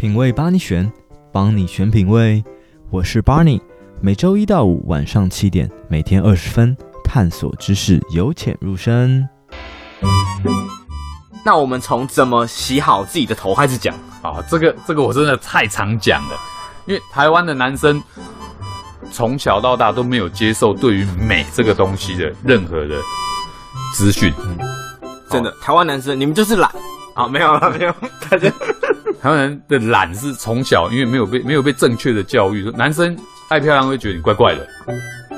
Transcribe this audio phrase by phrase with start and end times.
[0.00, 0.90] 品味帮你选，
[1.30, 2.42] 帮你选品味。
[2.88, 3.60] 我是 Barney，
[4.00, 6.74] 每周一到五晚上七点，每天二十分，
[7.04, 9.28] 探索知识，由浅入深。
[11.44, 14.42] 那我们从怎么洗好自己的头开始讲啊？
[14.48, 16.36] 这个这个我真的太常讲了，
[16.86, 18.02] 因为台湾的男生
[19.12, 22.98] 从小到大都没有接受对于美这个东西的任何的
[23.94, 24.32] 资讯。
[24.46, 24.56] 嗯，
[25.28, 26.74] 真的，台湾男生你们就是懒
[27.12, 27.28] 啊？
[27.28, 27.94] 没有了，没有，
[28.30, 28.50] 大家。
[29.22, 33.14] 台湾人的懒是从小，因为没有被没有被正确的教育，说男生
[33.48, 34.66] 爱漂亮会觉得你怪怪的。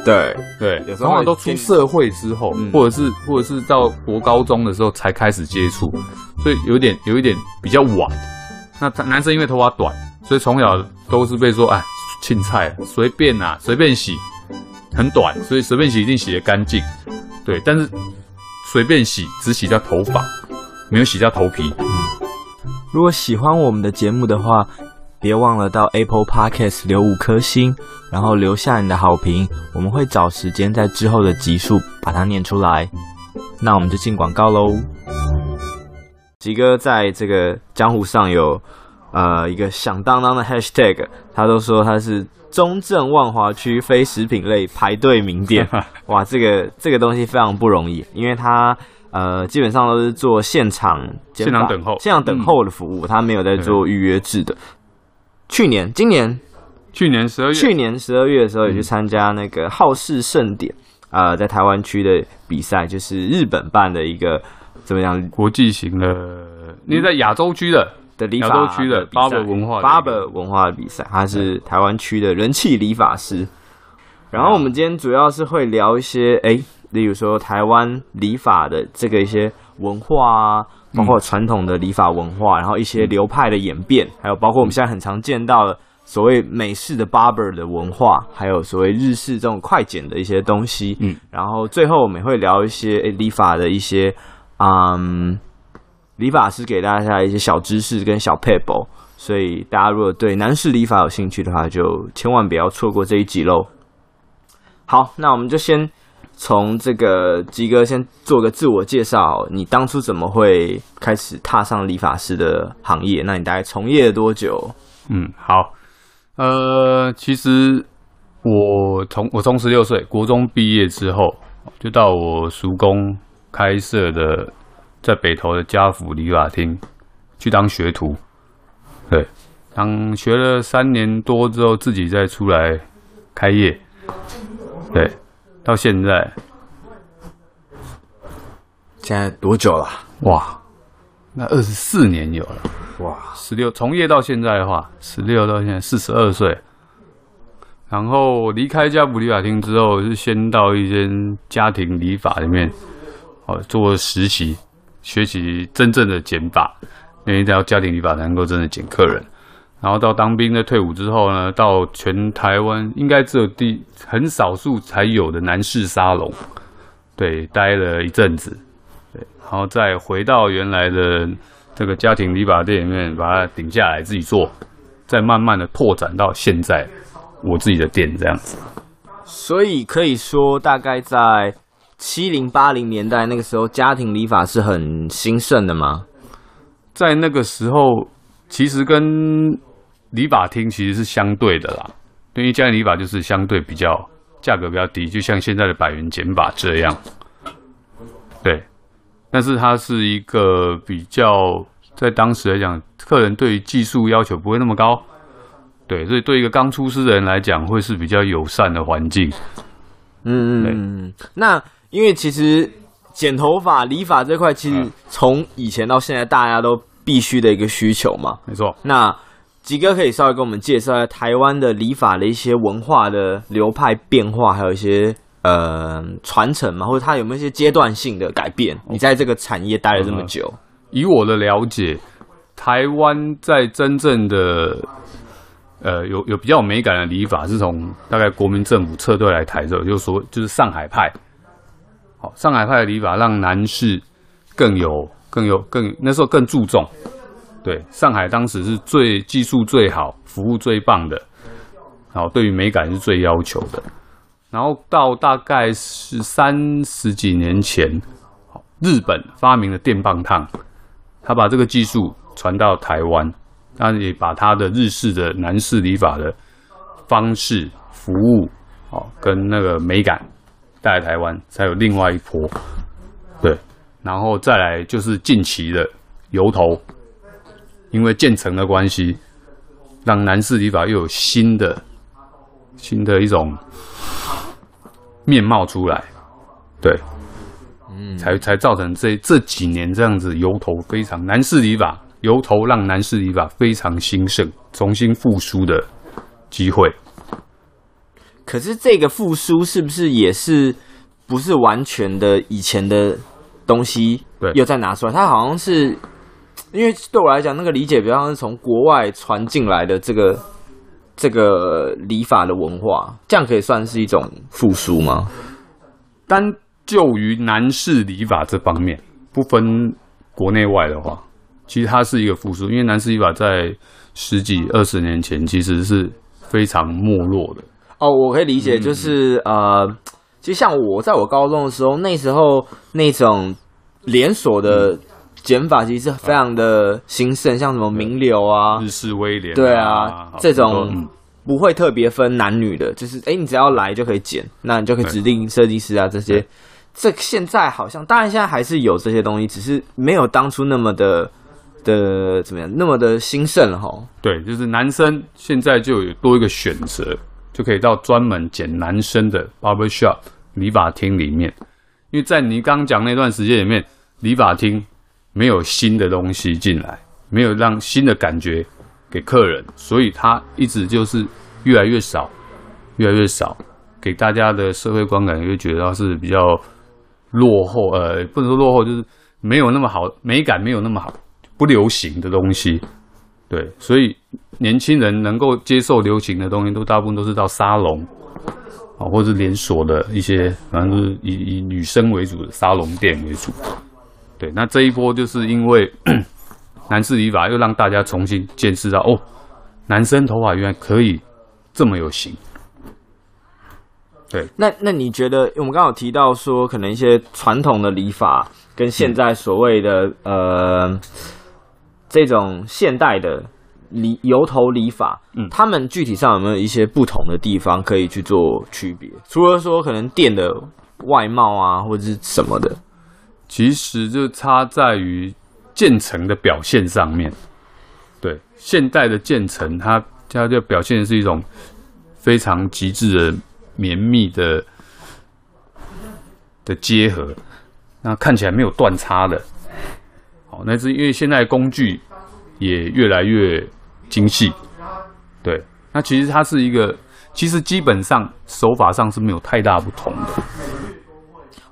[0.05, 5.93] 对对，有时候往往都出社会之后，嗯、或者是或者是到国高中的时候才开始接触，
[6.43, 8.09] 所以有点有一点比较晚。
[8.81, 11.83] 那男生因为头发短，所以从小都是被说哎，
[12.23, 14.17] 青菜随便啊，随便洗，
[14.95, 16.81] 很短，所以随便洗一定洗得干净。
[17.45, 17.89] 对，但是
[18.73, 20.25] 随便洗只洗掉头发，
[20.89, 21.73] 没有洗掉头皮。
[22.93, 24.67] 如果喜欢我们的节目的话，
[25.19, 27.75] 别忘了到 Apple Podcast 留五颗星，
[28.11, 32.87] 然后留下你的好评，我们会找时间在之后的集数把它念出来。
[33.63, 34.77] 那我们就进广告喽。
[36.39, 38.61] 吉哥在这个江湖上有
[39.13, 45.67] 呃一个响当当的 Hashtag，他都说他是中正万华区非食品类排队名店。
[46.09, 48.77] 哇，这个这个东西非常不容易，因为他。
[49.13, 54.57] 呃，基本上都是做现场、现场等候、现场等候的服务，嗯、他没有在做预约制的。
[55.51, 56.41] 去年、今年、
[56.95, 60.75] 去年十二月、去年十二月的时候，也去参加那个好事盛典
[61.11, 64.41] 啊、嗯呃，在台湾区的比赛，就是日本办的一个
[64.83, 66.17] 怎么样国际型的？
[66.87, 73.47] 你在亚洲区的的理发亚洲区的 barber 文化 barber 文化的比赛，他是台湾区的人气理发师。
[74.31, 76.51] 然后我们今天主要是会聊一些哎。
[76.53, 90.99] 诶例如说，台湾理发的这个一些文化啊，包括传统的理发文化，然后一些流派的演变，还有包括我们现在很常见到的所谓美式的 barber 的文化，还有所谓日式这种快剪的一些东西。
[91.01, 94.15] 嗯，然后最后我们也会聊一些诶理发的一些，
[94.59, 95.41] 嗯，
[96.17, 98.87] 理发师给大家一些小知识跟小 pebble，
[99.17, 103.67] 所以大家如果对男士理发有兴趣的话，就千万不要错过这一集喽。
[104.85, 105.91] 好，那我们就先。
[106.45, 113.23] 从这个吉哥先做个自我介绍，你当初怎么会开始踏上理发师的行业？
[113.25, 114.69] 那你大概从业了多久？
[115.09, 115.73] 嗯，好，
[116.35, 117.87] 呃，其实
[118.43, 121.33] 我从我从十六岁国中毕业之后，
[121.79, 123.17] 就到我叔公
[123.53, 124.53] 开设的
[125.01, 126.77] 在北投的家福理发厅
[127.39, 128.17] 去当学徒。
[129.09, 129.25] 对，
[129.73, 132.81] 当学了三年多之后，自己再出来
[133.33, 133.79] 开业。
[134.93, 135.09] 对。
[135.65, 136.33] 到现在，
[139.03, 139.89] 现在多久了？
[140.23, 140.61] 哇，
[141.33, 142.57] 那二十四年有了。
[142.99, 146.57] 哇，十六从业到现在的话，十六到现在四十二岁。
[147.89, 152.71] 然后离开家福理发厅之后，是先到一间家庭理法里面，
[153.47, 154.57] 哦，做实习，
[155.03, 156.73] 学习真正的剪发，
[157.27, 159.23] 因为到家庭理发才能够真的剪客人。
[159.83, 166.33] 然后到当兵的退伍之后呢，到全台湾应该只有第很少数才有的男士沙龙，
[167.17, 168.57] 对，待了一阵子，
[169.13, 171.29] 对，然后再回到原来的
[171.75, 174.49] 这个家庭理发店里面，把它顶下来自己做，
[175.07, 176.89] 再慢慢的拓展到现在
[177.43, 178.57] 我自己的店这样子。
[179.25, 181.53] 所以可以说，大概在
[181.99, 186.05] 七零八零年代那个时候，家庭理发是很兴盛的吗？
[186.93, 188.09] 在那个时候，
[188.49, 189.59] 其实跟
[190.13, 191.91] 理发厅其实是相对的啦，
[192.35, 194.09] 因为家庭理发就是相对比较
[194.41, 196.97] 价格比较低，就像现在的百元剪发这样。
[198.43, 198.63] 对，
[199.31, 201.65] 但是它是一个比较
[201.95, 205.01] 在当时来讲，客人对于技术要求不会那么高。
[205.87, 209.31] 对，所以对一个刚出师的人来讲，会是比较友善的环境。
[210.25, 212.71] 嗯嗯，那因为其实
[213.13, 218.39] 剪头发、理发这块，其实从以前到现在，大家都必须的一个需求嘛。
[218.47, 218.75] 没错。
[218.83, 219.15] 那
[219.63, 228.77] 吉哥可以稍微跟我们介绍一下台湾的理法的一些文化的流派变化，还有一些呃传承嘛，或者它有没有一些阶段性的改变？
[228.91, 230.59] 你在这个产业待了这么久，嗯，
[230.91, 231.97] 以我的了解，
[232.57, 234.77] 台湾在真正的
[235.81, 241.09] 呃有有比较有美感的理法，是从大概国民政府撤退来台之后，就是说就是上海派。
[242.19, 244.03] 好，上海派的理法让男士
[244.57, 246.85] 更有更有更那时候更注重。
[247.63, 251.17] 对，上海当时是最技术最好、服务最棒的，
[252.13, 253.83] 然后对于美感是最要求的。
[254.51, 257.87] 然后到大概是三十几年前，
[258.81, 260.47] 日本发明了电棒烫，
[261.23, 263.33] 他把这个技术传到台湾，
[263.77, 266.35] 他也把他的日式的男士理发的
[267.07, 268.51] 方式、服务
[268.91, 270.21] 哦，跟那个美感
[270.83, 272.51] 带来台湾，才有另外一波。
[273.41, 273.57] 对，
[274.03, 275.89] 然后再来就是近期的
[276.31, 276.79] 油头，
[277.93, 279.17] 因为建成的关系，
[280.05, 281.81] 让男士理法又有新的
[282.77, 283.57] 新的一种
[285.25, 286.03] 面貌出来。
[286.81, 286.99] 对，
[287.91, 291.97] 嗯，才才造成这这几年这样子由头非常男士理法。
[292.23, 295.85] 由头让男士理法非常兴盛，重新复苏的
[296.51, 296.89] 机会。
[298.45, 300.73] 可是这个复苏是不是也是
[301.27, 303.19] 不是完全的以前的
[303.67, 304.23] 东西？
[304.39, 305.99] 对，又再拿出来，它好像是
[306.73, 310.39] 因为对我来讲，那个理解比较像是从国外传进来的这个
[311.15, 315.29] 这个礼法的文化，这样可以算是一种复苏吗？
[316.27, 316.43] 单
[316.87, 318.99] 就于男士礼法这方面，
[319.33, 319.95] 不分
[320.35, 321.23] 国内外的话。
[321.67, 323.75] 其实它是一个复苏，因为男士礼法在
[324.15, 326.11] 十几二十年前其实是
[326.41, 327.63] 非常没落的。
[327.99, 329.97] 哦，我可以理解，就是、嗯、呃，
[330.41, 333.55] 其实像我在我高中的时候，那时候那种
[334.05, 334.99] 连锁的
[335.43, 341.09] 剪发其实是非常的兴盛，像什么名流啊、日式威廉、啊，对啊，这种
[341.45, 346.45] 不会特别分男女的，就是哎，你只要来就可以剪，那你就可以指定设计师啊这些。
[346.95, 351.31] 这现在好像，当然现在还是有这些东西，只是没有当初那么的。
[351.85, 352.71] 的怎么样？
[352.77, 353.93] 那么的兴盛了哈？
[354.21, 357.05] 对，就是男生现在就有多一个选择，
[357.53, 360.17] 就可以到专门剪男生的 barber shop
[360.55, 361.53] 理发厅里面。
[362.13, 363.85] 因为在你刚刚讲那段时间里面，
[364.21, 364.81] 理发厅
[365.33, 366.99] 没有新的东西进来，
[367.31, 368.65] 没有让新的感觉
[369.11, 371.27] 给客人，所以他一直就是
[371.65, 372.29] 越来越少，
[372.97, 373.57] 越来越少，
[374.01, 376.61] 给大家的社会观感就觉得是比较
[377.31, 379.05] 落后，呃，不能说落后，就是
[379.41, 381.13] 没有那么好，美感没有那么好。
[381.59, 382.81] 不流行的东西，
[383.49, 384.17] 对，所以
[384.59, 388.05] 年轻人能够接受流行的东西，都大部分都是到沙龙
[388.99, 393.53] 啊，或者是连锁的一些，反正是以以女生为主的沙龙店为主。
[394.43, 395.89] 对，那这一波就是因为
[396.91, 399.17] 男士理发，又让大家重新见识到哦，
[399.87, 401.21] 男生头发原来可以
[401.73, 402.35] 这么有型。
[404.29, 411.01] 对，那那你觉得，我们刚好提到说，可能一些传统的理发跟现在所谓的、嗯、呃。
[412.09, 413.43] 这种现代的
[413.89, 419.09] 理油头理发，嗯，他们具体上有没有一些不同的地方可以去做区别？
[419.29, 420.53] 除了说可能店的
[421.07, 422.77] 外貌啊，或者是什么的，
[423.53, 425.31] 其实就差在于
[425.75, 427.31] 渐层的表现上面。
[428.19, 431.45] 对，现代的渐层，它它就表现的是一种
[432.17, 433.39] 非常极致的
[433.77, 434.65] 绵密的
[436.65, 437.29] 的结合，
[438.01, 439.39] 那看起来没有断差的。
[440.49, 442.01] 好，那是因为现在工具
[442.59, 443.63] 也越来越
[444.09, 444.51] 精细，
[445.43, 445.63] 对。
[445.93, 446.97] 那其实它是一个，
[447.35, 450.43] 其实基本上手法上是没有太大不同的。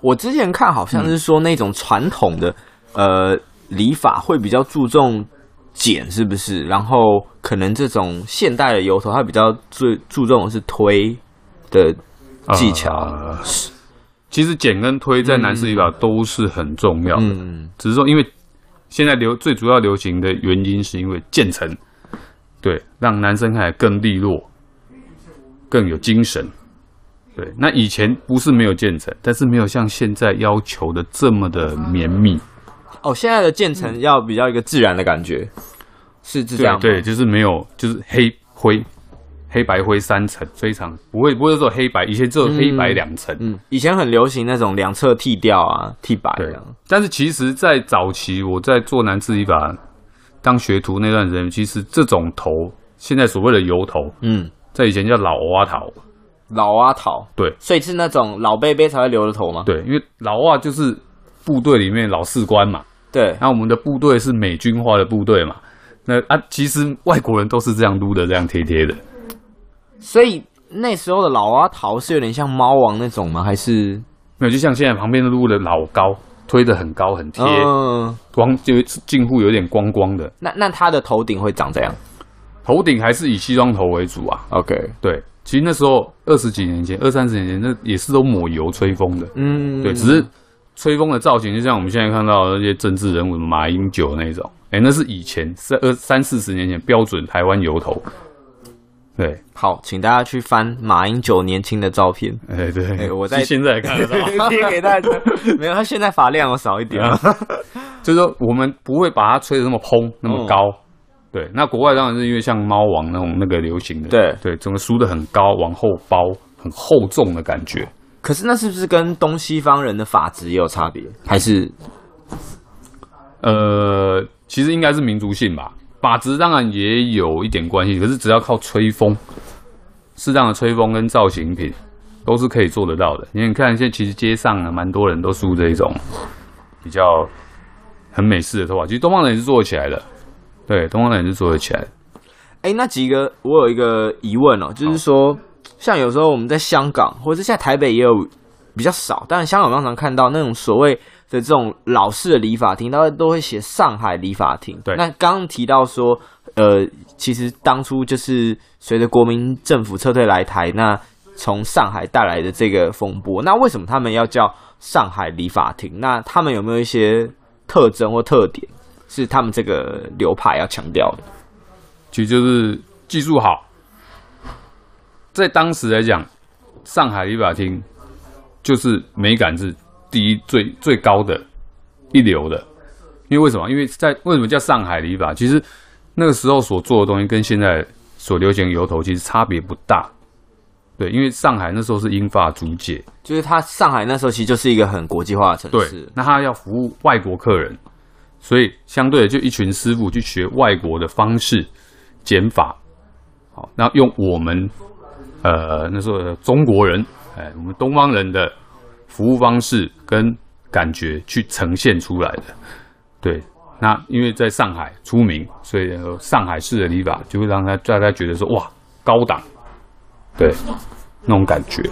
[0.00, 2.54] 我之前看好像是说那种传统的、
[2.94, 3.38] 嗯、呃
[3.68, 5.24] 理法会比较注重
[5.72, 6.64] 剪，是不是？
[6.64, 11.16] 然后可能这种现代的油头，它比较最注重的是推
[11.70, 11.94] 的
[12.54, 12.90] 技巧。
[12.90, 13.38] 呃、
[14.30, 18.26] 其实剪跟推在男士理法都是很重要的，嗯、只是说因为。
[18.90, 21.76] 现在流最主要流行的原因是因为渐层，
[22.60, 24.50] 对，让男生看起来更利落，
[25.68, 26.44] 更有精神。
[27.36, 32.38] 对，那以前不是没有建成，但是没有像现在要求的这么的绵密。
[33.02, 35.48] 哦，现在的建成要比较一个自然的感觉，
[36.22, 36.80] 是这样吗？
[36.80, 38.84] 对，对，就是没有，就是黑灰。
[39.52, 43.36] 黑白灰三层，非常不会不会说黑白，以前只有黑白两层。
[43.40, 46.64] 嗯，以前很流行那种两侧剃掉啊，剃白这样。
[46.86, 49.76] 但是其实，在早期我在做男士理发
[50.40, 55.92] 当学徒那段时间，其实这种头，现在所谓的油头，嗯，在以前叫老蛙头。
[56.50, 59.62] 老阿桃，对，所以是那种老贝贝才会留的头吗？
[59.64, 60.96] 对，因为老阿就是
[61.44, 62.82] 部队里面老士官嘛。
[63.12, 65.56] 对，那我们的部队是美军化的部队嘛。
[66.04, 68.94] 那啊，其实外国人都是这样撸的，这样贴贴的。
[69.98, 73.42] 所以那时候的老阿桃是有点像猫王那种吗？
[73.42, 74.00] 还是
[74.38, 74.50] 没有？
[74.50, 76.16] 就像现在旁边的撸的老高
[76.48, 80.32] 推的很高很贴，嗯，光就近乎有点光光的。
[80.40, 81.94] 那那他的头顶会长这样？
[82.64, 85.20] 头顶还是以西装头为主啊？OK，对。
[85.50, 89.26] 其实那时候二十几年前、二三十年前，那也是都抹油吹风的。
[89.34, 90.24] 嗯，对，只是
[90.76, 94.48] 吹风的造型，就像我们现在看到的那些政治人物马英九那种。
[94.66, 98.00] 哎、欸，那是以前是二三四十年前标准台湾油头。
[99.16, 102.32] 对，好，请大家去翻马英九年轻的照片。
[102.48, 105.10] 哎、欸，对，欸、我在现在看得到， 贴给大家。
[105.58, 107.02] 没有，他现在发量有少一点。
[108.04, 110.72] 就是说，我们不会把它吹得那么蓬，那么高。
[111.32, 117.88] 对，那国外当然是因为像猫王那种那个流行的，对对，整个梳的很高，往后包，很厚重的感觉。
[118.20, 121.02] 可是那是不是跟东西方人的发质也有差别？
[121.24, 121.70] 还是？
[123.42, 125.72] 呃，其实应该是民族性吧，
[126.02, 129.16] 发质当然也有一点关系，可是只要靠吹风，
[130.16, 131.72] 适当的吹风跟造型品
[132.26, 133.26] 都是可以做得到的。
[133.32, 135.94] 因为你看现在其实街上啊，蛮多人都梳这一种
[136.82, 137.26] 比较
[138.10, 140.02] 很美式的头发，其实东方人也是做起来的。
[140.70, 141.88] 对，东方人也是做得起来的。
[142.62, 145.36] 哎，那几个我有一个疑问哦，就是说，
[145.78, 148.14] 像有时候我们在香港，或者是现在台北也有
[148.76, 150.96] 比较少，但是香港常常看到那种所谓。
[151.30, 154.76] 的这种老式的理发厅，大家都会写上海理发厅。
[154.84, 156.20] 对，那刚刚提到说，
[156.56, 156.84] 呃，
[157.16, 160.98] 其实当初就是随着国民政府撤退来台，那
[161.36, 166.00] 从上海带来的这个风波，那为什么他们要叫上海理发厅？
[166.00, 167.30] 那他们有没有一些
[167.68, 168.66] 特征或特点，
[169.10, 171.22] 是他们这个流派要强调的？
[172.10, 173.68] 其实就是技术好，
[175.34, 176.24] 在当时来讲，
[176.84, 177.82] 上海理发厅
[178.62, 179.76] 就是美感是。
[180.12, 181.40] 第一最最高的
[182.12, 182.66] 一流的，
[183.28, 183.70] 因为为什么？
[183.70, 185.32] 因为在为什么叫上海理发？
[185.32, 185.62] 其实
[186.16, 187.86] 那个时候所做的东西跟现在
[188.18, 190.10] 所流行的油头其实差别不大。
[190.98, 196.02] 对，因为上海那时候是英法租界，就是它上海那时候其实就是一个很国际化的城市。
[196.02, 197.78] 对，那他要服务外国客人，
[198.40, 201.64] 所以相对的就一群师傅去学外国的方式
[202.24, 202.76] 剪法。
[203.54, 204.68] 好，那用我们
[205.42, 207.06] 呃那时候的中国人，
[207.36, 208.50] 哎，我们东方人的。
[209.10, 210.32] 服务方式跟
[210.70, 212.44] 感觉去呈现出来的，
[213.20, 213.42] 对，
[213.80, 218.70] 那因为在上海出名，所以上海式的理发就会让他大家觉得说哇
[219.02, 219.42] 高档，
[220.38, 220.54] 对，
[221.22, 221.82] 那种感觉。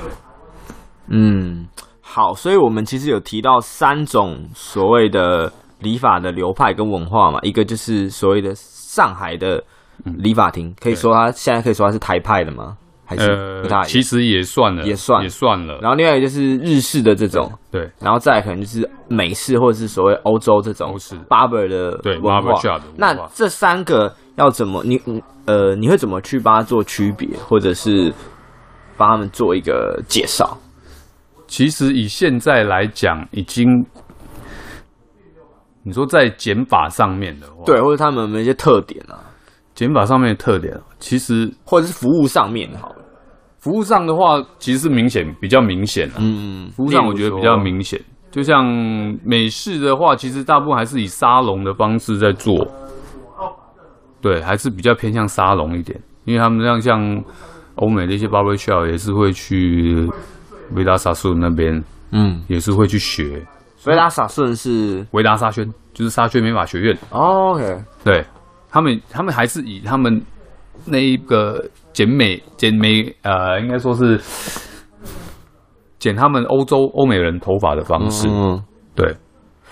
[1.08, 1.66] 嗯，
[2.00, 9.62] 好，所以我们其实有提到三种所谓的理法的流派跟文化嘛，一个就是所谓的上海的
[10.04, 12.76] 理法庭，可以说它现在可以说它是台派的吗？
[13.04, 15.78] 还是不大，其实也算了，也算也算了。
[15.80, 22.60] 然后另外一个就是日式的这种，对，然后再来可能就是美式或者是所谓欧洲这种，是 barber 的对文化。
[22.98, 25.00] 那这三个要怎么你
[25.46, 28.12] 呃你会怎么去帮他做区别，或者是
[28.98, 30.58] 帮他们做一个介绍？
[31.46, 33.66] 其实以现在来讲，已经
[35.88, 39.24] 你说在减法上面的话，对，或者他们的一些特点啊？
[39.74, 42.96] 减法上面的特点，其实或者是服务上面好了。
[43.58, 46.16] 服务上的话，其实是明显比较明显的。
[46.18, 47.98] 嗯，服务上我觉得比较明显。
[48.30, 48.66] 就像
[49.24, 52.54] 美式的话，其实大部分还是以沙龙的方式在做。
[54.20, 57.24] 对，还是比较偏向沙龙一点，因为他们像像
[57.76, 60.06] 欧美的一些 barber shop 也是会去
[60.74, 63.46] 维达沙顺那边，嗯，也是会去学。
[63.86, 66.98] 维达沙顺是维达沙宣，就是沙宣美法学院。
[67.10, 68.24] 哦，OK，对。
[68.70, 70.20] 他们他们还是以他们
[70.84, 74.20] 那一个剪美剪美呃，应该说是
[75.98, 78.28] 剪他们欧洲欧美人头发的方式。
[78.28, 78.62] 嗯，
[78.94, 79.06] 对。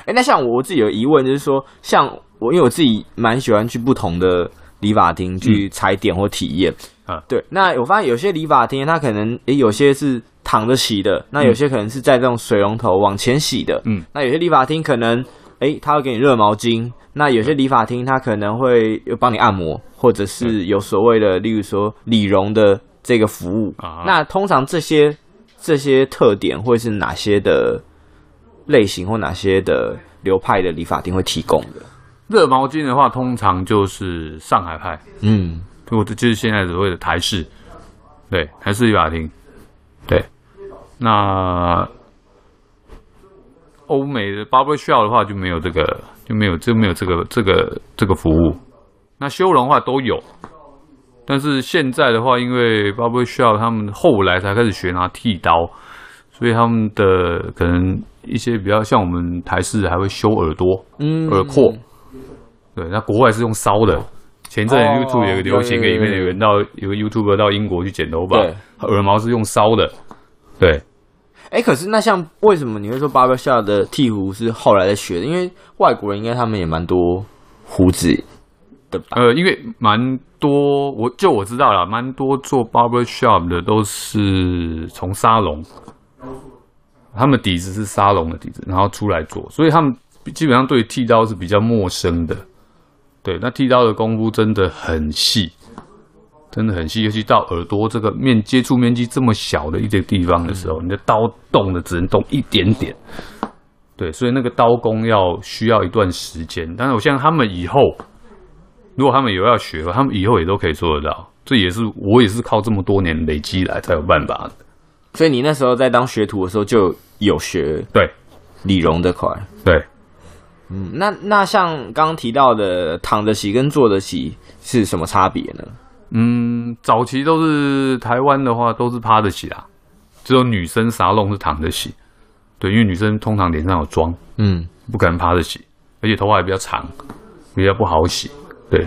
[0.01, 2.07] 哎、欸，那像我自己有疑问，就是说，像
[2.39, 6.73] 我因为我自己蛮喜欢去不同的理发厅去踩点或体验。
[7.05, 7.45] 啊、嗯，对。
[7.51, 13.83] 那我发现有些理发厅，它可能诶、欸，有些是躺着洗的，那有些可能是在这种水龙头往前洗的。
[13.85, 15.23] 嗯，那有些理发厅可能。
[15.59, 16.93] 哎、欸，他会给你热毛巾。
[17.15, 23.75] 那有些理发厅，他可能会有帮你按摩，或者是有所谓的，例如说理容的这个服务。
[23.79, 25.17] 啊、那通常这些
[25.57, 27.83] 这些特点会是哪些的
[28.67, 31.81] 类型，或哪些的流派的理发厅会提供的？
[32.29, 35.01] 热毛巾的话，通常就是上海派。
[35.23, 37.47] 嗯，或者就是现在所谓的台式，
[38.29, 39.31] 对，台式理发厅。
[40.07, 40.23] 对，
[40.99, 41.89] 那。
[43.89, 48.57] 欧美的 barber shop 的话就没有这个，就没有就没有这个这个这个服务。
[49.19, 50.19] 那修容的话都有，
[51.25, 55.71] 但是现在的话，因为 barber shop 他们后来才开始学拿剃刀，
[56.33, 61.73] 所以他们的可能一些比较像我们台式还会修耳朵、嗯、耳廓。
[62.75, 64.03] 对，那国外是用烧的。
[64.49, 68.37] 前阵子 YouTube 有个流行，里面有人到有个 YouTuber 到英国去剪头发，
[68.89, 69.89] 耳毛是用烧的。
[70.59, 70.83] 对。
[71.49, 75.27] 哎、欸，可是那像为什么你会说 barber shop 的剃胡是后来的学的？
[75.27, 77.25] 因为外国人应该他们也蛮多
[77.65, 78.13] 胡子
[78.91, 79.07] 的吧？
[79.11, 85.65] 呃，因为蛮多，我就我知道了，蛮多做 barber shop 的都是从沙龙，
[87.17, 89.97] 他们底子是沙龙的底子，然后出来做，所以他们
[90.35, 92.37] 基本上对剃刀是比较陌生的。
[93.23, 95.53] 对，那剃刀的功夫真的很细。
[96.57, 102.97] 真的很细，尤其到耳朵这个面接触面积这么小的一个地方的时候，你的刀动的只能动一点点。
[103.95, 106.75] 对，所以那个刀工要需要一段时间。
[106.75, 107.79] 但是我相信他们以后
[108.95, 111.31] 如果他们有要学，他们以后也都可以做得到。
[111.45, 114.53] 这也是我也是靠这么多年累积来才有办法的。
[115.13, 118.11] 所以你那时候在当学徒的时候就有学对
[118.65, 119.29] 理容这块。
[119.63, 119.85] 对，
[120.71, 125.63] 嗯，那那像刚刚提到的躺着洗跟坐着洗是什么差别呢？
[126.11, 129.67] 嗯，早期都是台湾的话都是趴着洗啊，
[130.25, 131.95] 只有女生沙龙是躺着洗。
[132.59, 135.61] 对，因为女生通常脸上有妆，嗯，不可能趴着洗，
[136.01, 136.89] 而且头发也比较长，
[137.55, 138.31] 比较不好洗。
[138.71, 138.87] 对，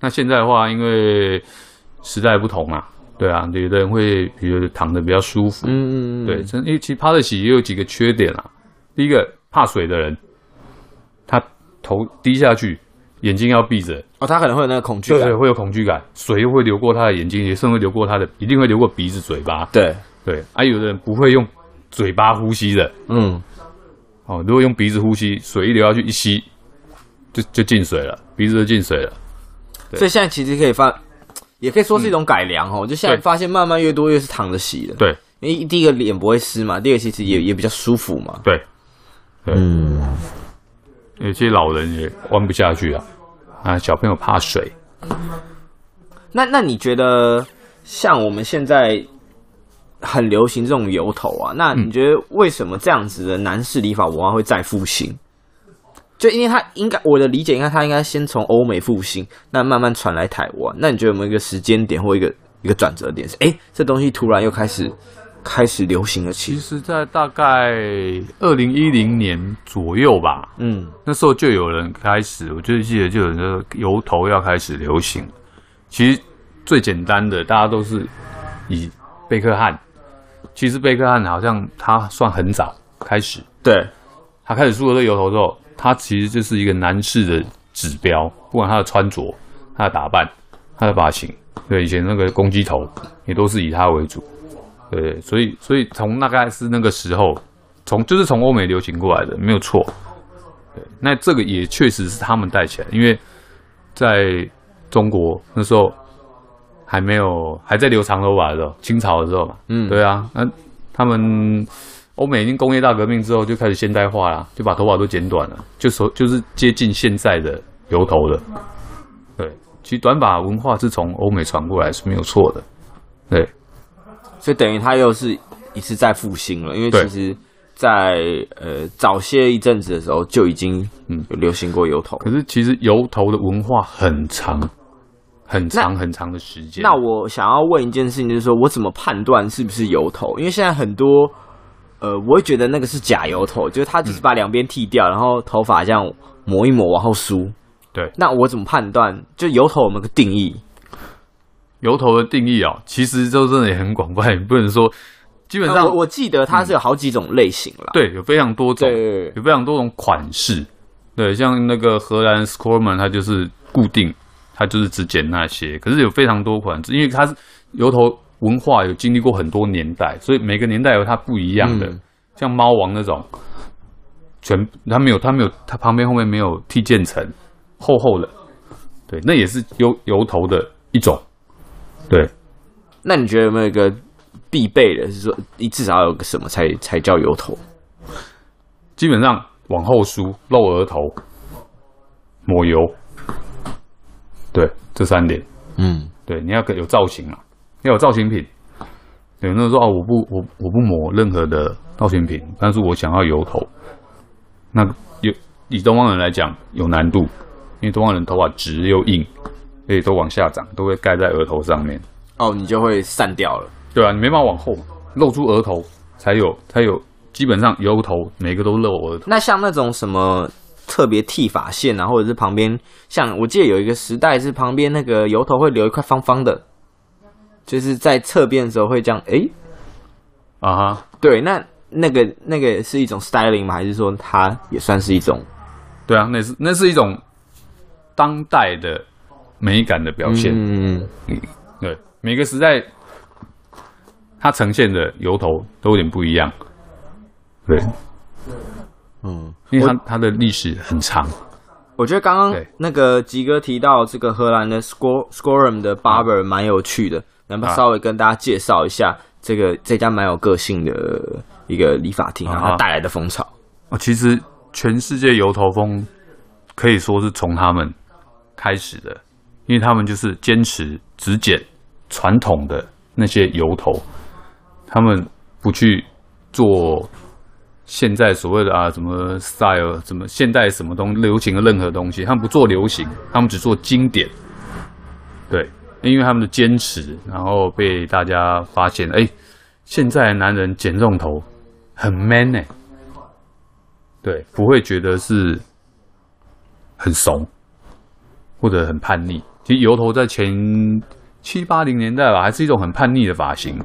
[0.00, 1.40] 那现在的话，因为
[2.02, 2.84] 时代不同啊，
[3.16, 8.44] 对啊，有的人会比如躺着比较舒服，嗯嗯嗯，对，真因为其实趴着洗也有几个缺点啊。
[8.96, 10.16] 第一个，怕水的人，
[11.28, 11.40] 他
[11.82, 12.76] 头低下去，
[13.20, 19.94] 眼睛要闭着，哦，他可能会有那个恐惧感，对，会有恐惧感，水又会流过他的眼睛，也甚至会流过他的，一定会流过鼻子、嘴巴，对。
[20.24, 21.46] 对，啊，有的人不会用。
[21.88, 23.40] 嘴巴呼吸的，嗯，
[24.26, 26.42] 哦，如果用鼻子呼吸，水一流下去一吸，
[27.32, 29.12] 就就进水了，鼻子就进水了。
[29.94, 30.92] 所以现在其实可以发，
[31.60, 32.84] 也可以说是一种改良哦。
[32.84, 38.60] 就现在发现慢慢越多越是躺着洗的，对，因为第一个脸不会湿嘛，第二个其实也也比较舒服嘛，对，
[39.46, 40.02] 嗯，
[41.18, 43.04] 有些老人也弯不下去啊，
[43.62, 44.72] 啊，小朋友怕水。
[46.32, 47.44] 那那你觉得
[47.84, 49.04] 像我们现在？
[50.02, 55.18] 很流行这种油头啊，那你觉得为什么这样子的男士理发文化会再复兴？
[56.18, 60.76] 就因为他应该我的理解，应该他应该先从欧美复兴，那慢慢传来台湾。
[60.78, 63.36] 那你觉得有没有一个时间点或一个一个转折点是？
[63.36, 64.92] 哎、欸，这东西突然又开始
[65.48, 66.58] 开始流行了起来。
[66.58, 67.70] 其实，在大概
[68.40, 75.24] 二零一零年左右吧，嗯，那时候就有人开始，我就记得就有人说油头要开始流行。
[75.88, 76.20] 其实
[76.64, 78.04] 最简单的，大家都是
[78.68, 78.90] 以
[79.28, 79.78] 贝克汉。
[80.52, 83.86] 其实贝克汉好像他算很早开始，对，
[84.44, 89.32] 他开始梳了这个油头之后，他其实就是一个男士的指标，不管他的穿着、
[89.76, 90.28] 他的打扮、
[90.76, 91.32] 他的发型，
[91.68, 92.88] 对，以前那个公鸡头
[93.26, 94.24] 也都是以他为主，
[94.90, 97.34] 对，所以所以从大概是那个时候，
[97.84, 99.84] 从就是从欧美流行过来的，没有错，
[100.74, 103.18] 对，那这个也确实是他们带起来，因为
[103.94, 104.48] 在
[104.90, 105.92] 中国那时候。
[106.88, 110.48] 还没有还在留长头发的时候，清朝的时候嘛，嗯，对啊，那
[110.92, 111.66] 他们
[112.14, 118.40] 欧美已经工业大革命之后就开始现代化了，就把头发都剪短了，就说就是接近现在的油头了。
[119.36, 119.50] 对，
[119.82, 122.62] 其实短发文化是从欧美传过来是没有错的。
[123.28, 123.44] 对，
[124.38, 125.38] 所以等于他又是
[125.74, 127.36] 一次再复兴了，因为其实
[127.74, 128.16] 在
[128.60, 134.68] 呃早些一阵子的时候就已经嗯有流行过油头，可是其实油头的文化很长。
[135.48, 136.82] 很长很长的时间。
[136.82, 140.36] 那我想要问一件事情，就是说我怎么判断是不是油头？
[140.40, 141.30] 因为现在很多，
[142.00, 146.04] 呃，我会觉得那个是假油头，就是他只是把两边剃掉，嗯、然后头发这样
[146.44, 147.48] 抹一抹往后梳。
[147.92, 148.10] 对。
[148.16, 149.22] 那我怎么判断？
[149.36, 150.56] 就油头有没有个定义？
[151.80, 154.92] 油头的定义啊，其实就真的也很广泛，也不能说。
[155.48, 157.94] 基本上，我我记得它是有好几种类型啦、嗯。
[157.94, 158.88] 对，有非常多种，
[159.34, 160.66] 有非常多种款式。
[161.14, 164.14] 对，像那个荷兰 Schoorman 它就是固定。
[164.58, 167.36] 它就是只剪那些，可是有非常多款，因为它是
[167.72, 171.86] 油头文化有经历过很多年代，所以每个年代有它不一样的。
[171.88, 172.00] 嗯、
[172.36, 173.22] 像猫王那种，
[174.40, 177.22] 全它没有，它没有，它旁边后面没有剃渐层，
[177.78, 178.26] 厚厚的，
[179.06, 181.20] 对，那也是油油头的一种。
[182.08, 182.28] 对，
[183.02, 183.92] 那你觉得有没有一个
[184.50, 187.56] 必备的，是说你至少要有个什么才才叫油头？
[188.94, 190.98] 基本上往后梳，露额头，
[192.44, 192.78] 抹油。
[194.52, 195.44] 对，这三点，
[195.76, 197.38] 嗯，对，你要有造型啊，
[197.82, 198.46] 要有造型品。
[199.40, 203.60] 有人说啊，我不，我我不抹任何的造型品，但是我想要油头。
[204.72, 204.82] 那
[205.20, 205.32] 有
[205.68, 207.20] 以东方人来讲有难度，
[207.80, 209.26] 因为东方人头发直又硬，
[209.86, 212.00] 所以都往下长，都会盖在额头上面。
[212.38, 213.68] 哦，你就会散掉了。
[213.94, 214.76] 对啊，你没办法往后
[215.14, 215.82] 露出额头，
[216.18, 217.00] 才有才有，
[217.32, 219.24] 基本上油头每个都露额头。
[219.26, 220.48] 那像那种什么？
[220.88, 226.62] 特别剃发线啊，或者是旁边，像我记得有一个时代是旁边那个油头会留一块方方的，
[227.66, 229.48] 就是在侧边的时候会这样，哎，
[230.60, 233.74] 啊哈，对，那那个那个是一种 styling 吗？
[233.74, 235.42] 还是说它也算是一种？
[236.06, 237.20] 对啊，那是那是一种
[238.14, 239.04] 当代的
[239.58, 240.52] 美感的表现。
[240.54, 241.40] 嗯嗯，
[241.80, 242.82] 对，每个时代
[244.38, 246.52] 它呈现的由头都有点不一样。
[247.66, 247.78] 对。
[249.22, 251.26] 嗯，因为它它的历史很长。
[251.96, 263.42] 我觉得刚刚那个吉哥提到这个荷兰的 Scor Schoorman 的 barber 蛮有趣的，能不能稍微跟大家介绍一下这个这家蛮有个性的一个理发厅，然后它带来的风潮？
[263.88, 264.38] 哦，其实
[264.72, 266.06] 全世界油头风
[266.74, 267.92] 可以说是从他们
[268.54, 269.16] 开始的。
[269.66, 271.60] 因为他们就是坚持只剪
[272.08, 273.92] 传统的那些油头，
[274.86, 275.26] 他们
[275.60, 276.04] 不去
[276.52, 277.08] 做
[277.84, 284.28] 现在所谓的啊什么 style，什么现代什么东流行的任何东西，他们不做流行，他们只做经典。
[285.48, 285.68] 对，
[286.02, 289.28] 因为他们的坚持，然后被大家发现，哎，
[289.84, 291.42] 现在的男人剪这种头
[291.94, 292.60] 很 man 呢、
[294.22, 295.60] 对，不会觉得是
[296.96, 297.46] 很怂
[298.60, 299.42] 或者很叛逆。
[299.66, 301.02] 其实油头在前
[301.42, 303.76] 七八零年代吧，还是一种很叛逆的发型。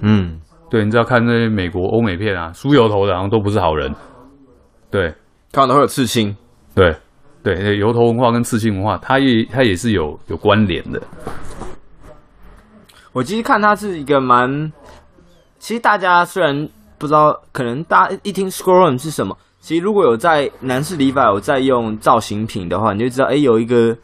[0.00, 3.94] 嗯，对，你知道看那些美国欧美片啊，梳油头的好像都不是好人。
[4.90, 5.12] 对，
[5.52, 6.34] 他可能会有刺青。
[6.74, 6.96] 对，
[7.42, 11.02] 对，油头文化跟刺青文化，它也它也是有有关联的。
[13.12, 14.72] 我其实看它是一个蛮，
[15.58, 19.36] 其实大家虽然不知道，可能大家一听 scroll 是什么。
[19.60, 23.94] 其实如果有在男士理发有在用造型品的话，你就知道，哎，有一个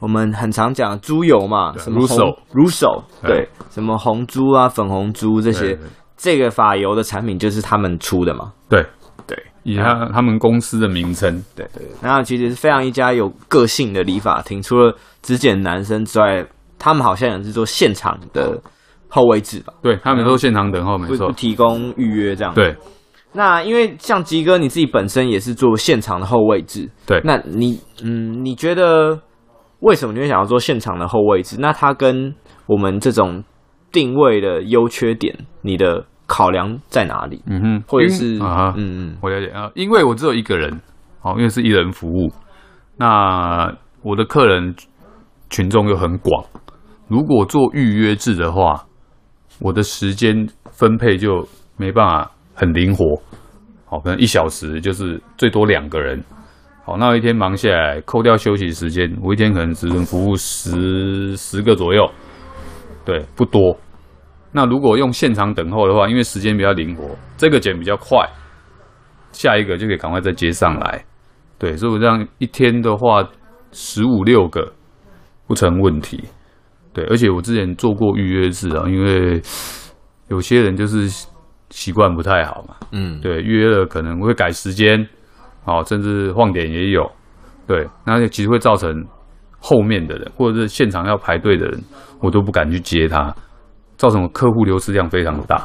[0.00, 5.78] 我们很常讲的猪油嘛，什么红如手，对，什么红猪啊、粉红猪这些，
[6.16, 8.52] 这个发油的产品就是他们出的嘛。
[8.68, 8.84] 对
[9.26, 11.82] 对，以他他们公司的名称，对对。
[12.00, 16.46] 那其实是非常一家有个性的理发厅，除了只剪男生之外，
[16.78, 18.60] 他们好像也是做现场的
[19.08, 19.72] 后位置吧？
[19.82, 22.54] 对，他们都现场等候，没错，不提供预约这样。
[22.54, 22.76] 对。
[23.32, 27.20] 那因为像吉哥你自己本身也是做现场的后位置，对。
[27.24, 29.20] 那你嗯，你觉得
[29.80, 31.56] 为什么你会想要做现场的后位置？
[31.58, 32.34] 那它跟
[32.66, 33.42] 我们这种
[33.92, 37.42] 定位的优缺点，你的考量在哪里？
[37.46, 40.80] 嗯哼，或者是啊，嗯嗯，我了解啊，因为我只有一个人，
[41.22, 42.30] 哦，因为是一人服务，
[42.96, 44.74] 那我的客人
[45.50, 46.44] 群众又很广，
[47.08, 48.84] 如果做预约制的话，
[49.60, 52.30] 我的时间分配就没办法。
[52.60, 53.04] 很灵活，
[53.84, 56.20] 好，可能一小时就是最多两个人，
[56.88, 62.10] 好，那我一天忙下来，扣掉休息时间，我一天可能只能服务十十个左右，
[63.04, 63.78] 对，不多。
[64.52, 68.26] 那如果用现场等候的话，因为时间比较灵活，这个剪比较快，
[69.32, 71.04] 下一个就可以赶快再接上来，
[71.58, 73.22] 对，所以我这样一天的话，
[73.70, 74.72] 十五六个
[75.46, 76.24] 不成问题，
[76.94, 79.42] 对，而且我之前做过预约制啊，因为
[80.28, 81.26] 有些人就是。
[81.70, 85.06] 习惯不太好嘛，嗯，对，预约了可能会改时间，
[85.68, 87.08] 好，甚至晃点也有，
[87.66, 89.06] 对，那其实会造成
[89.60, 91.78] 后面的人或者是现场要排队的人，
[92.20, 93.32] 我都不敢去接他，
[93.96, 95.58] 造成我客户流失量非常大，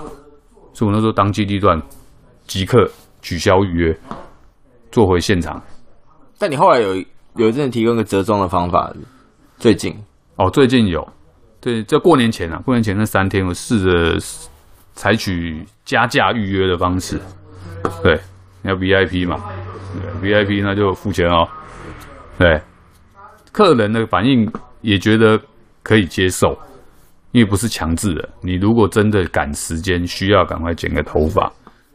[0.74, 1.82] 所以我那时候当机立断，
[2.46, 2.86] 即刻
[3.22, 3.98] 取消预约，
[4.92, 5.60] 做回现场。
[6.38, 6.96] 但你后来有
[7.38, 8.94] 有一阵提供个折中的方法，
[9.58, 9.96] 最近
[10.36, 11.08] 哦，最近有，
[11.62, 14.20] 对，在过年前啊，过年前那三天我试着。
[14.96, 17.20] 采取加价预约的方式，
[18.04, 18.16] 对，
[18.62, 19.72] 要 VIP 嘛，对
[20.21, 21.47] ，VIP 那就付钱哦。
[22.38, 22.60] 对，
[23.51, 24.51] 客人的反应
[24.82, 25.39] 也觉得
[25.82, 26.58] 可以接受，
[27.32, 28.29] 因为不是强制的。
[28.41, 31.51] 你如果真的赶时间，需要赶快剪个头发，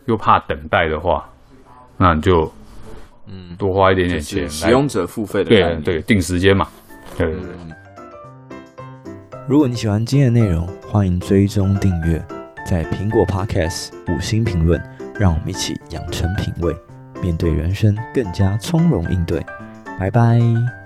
[0.07, 1.29] 又怕等待的话，
[1.97, 2.51] 那你就
[3.27, 4.49] 嗯多花一点点钱。
[4.49, 6.67] 使用者付费的对对，定时间嘛。
[7.17, 7.35] 对。
[9.49, 12.23] 如果你喜欢今天的内容，欢迎追踪订阅。
[12.67, 14.79] 在苹果 Podcast 五星评论，
[15.19, 16.77] 让我们一起养成品味，
[17.21, 19.45] 面对人生更加从容应对。
[19.99, 20.78] 拜拜。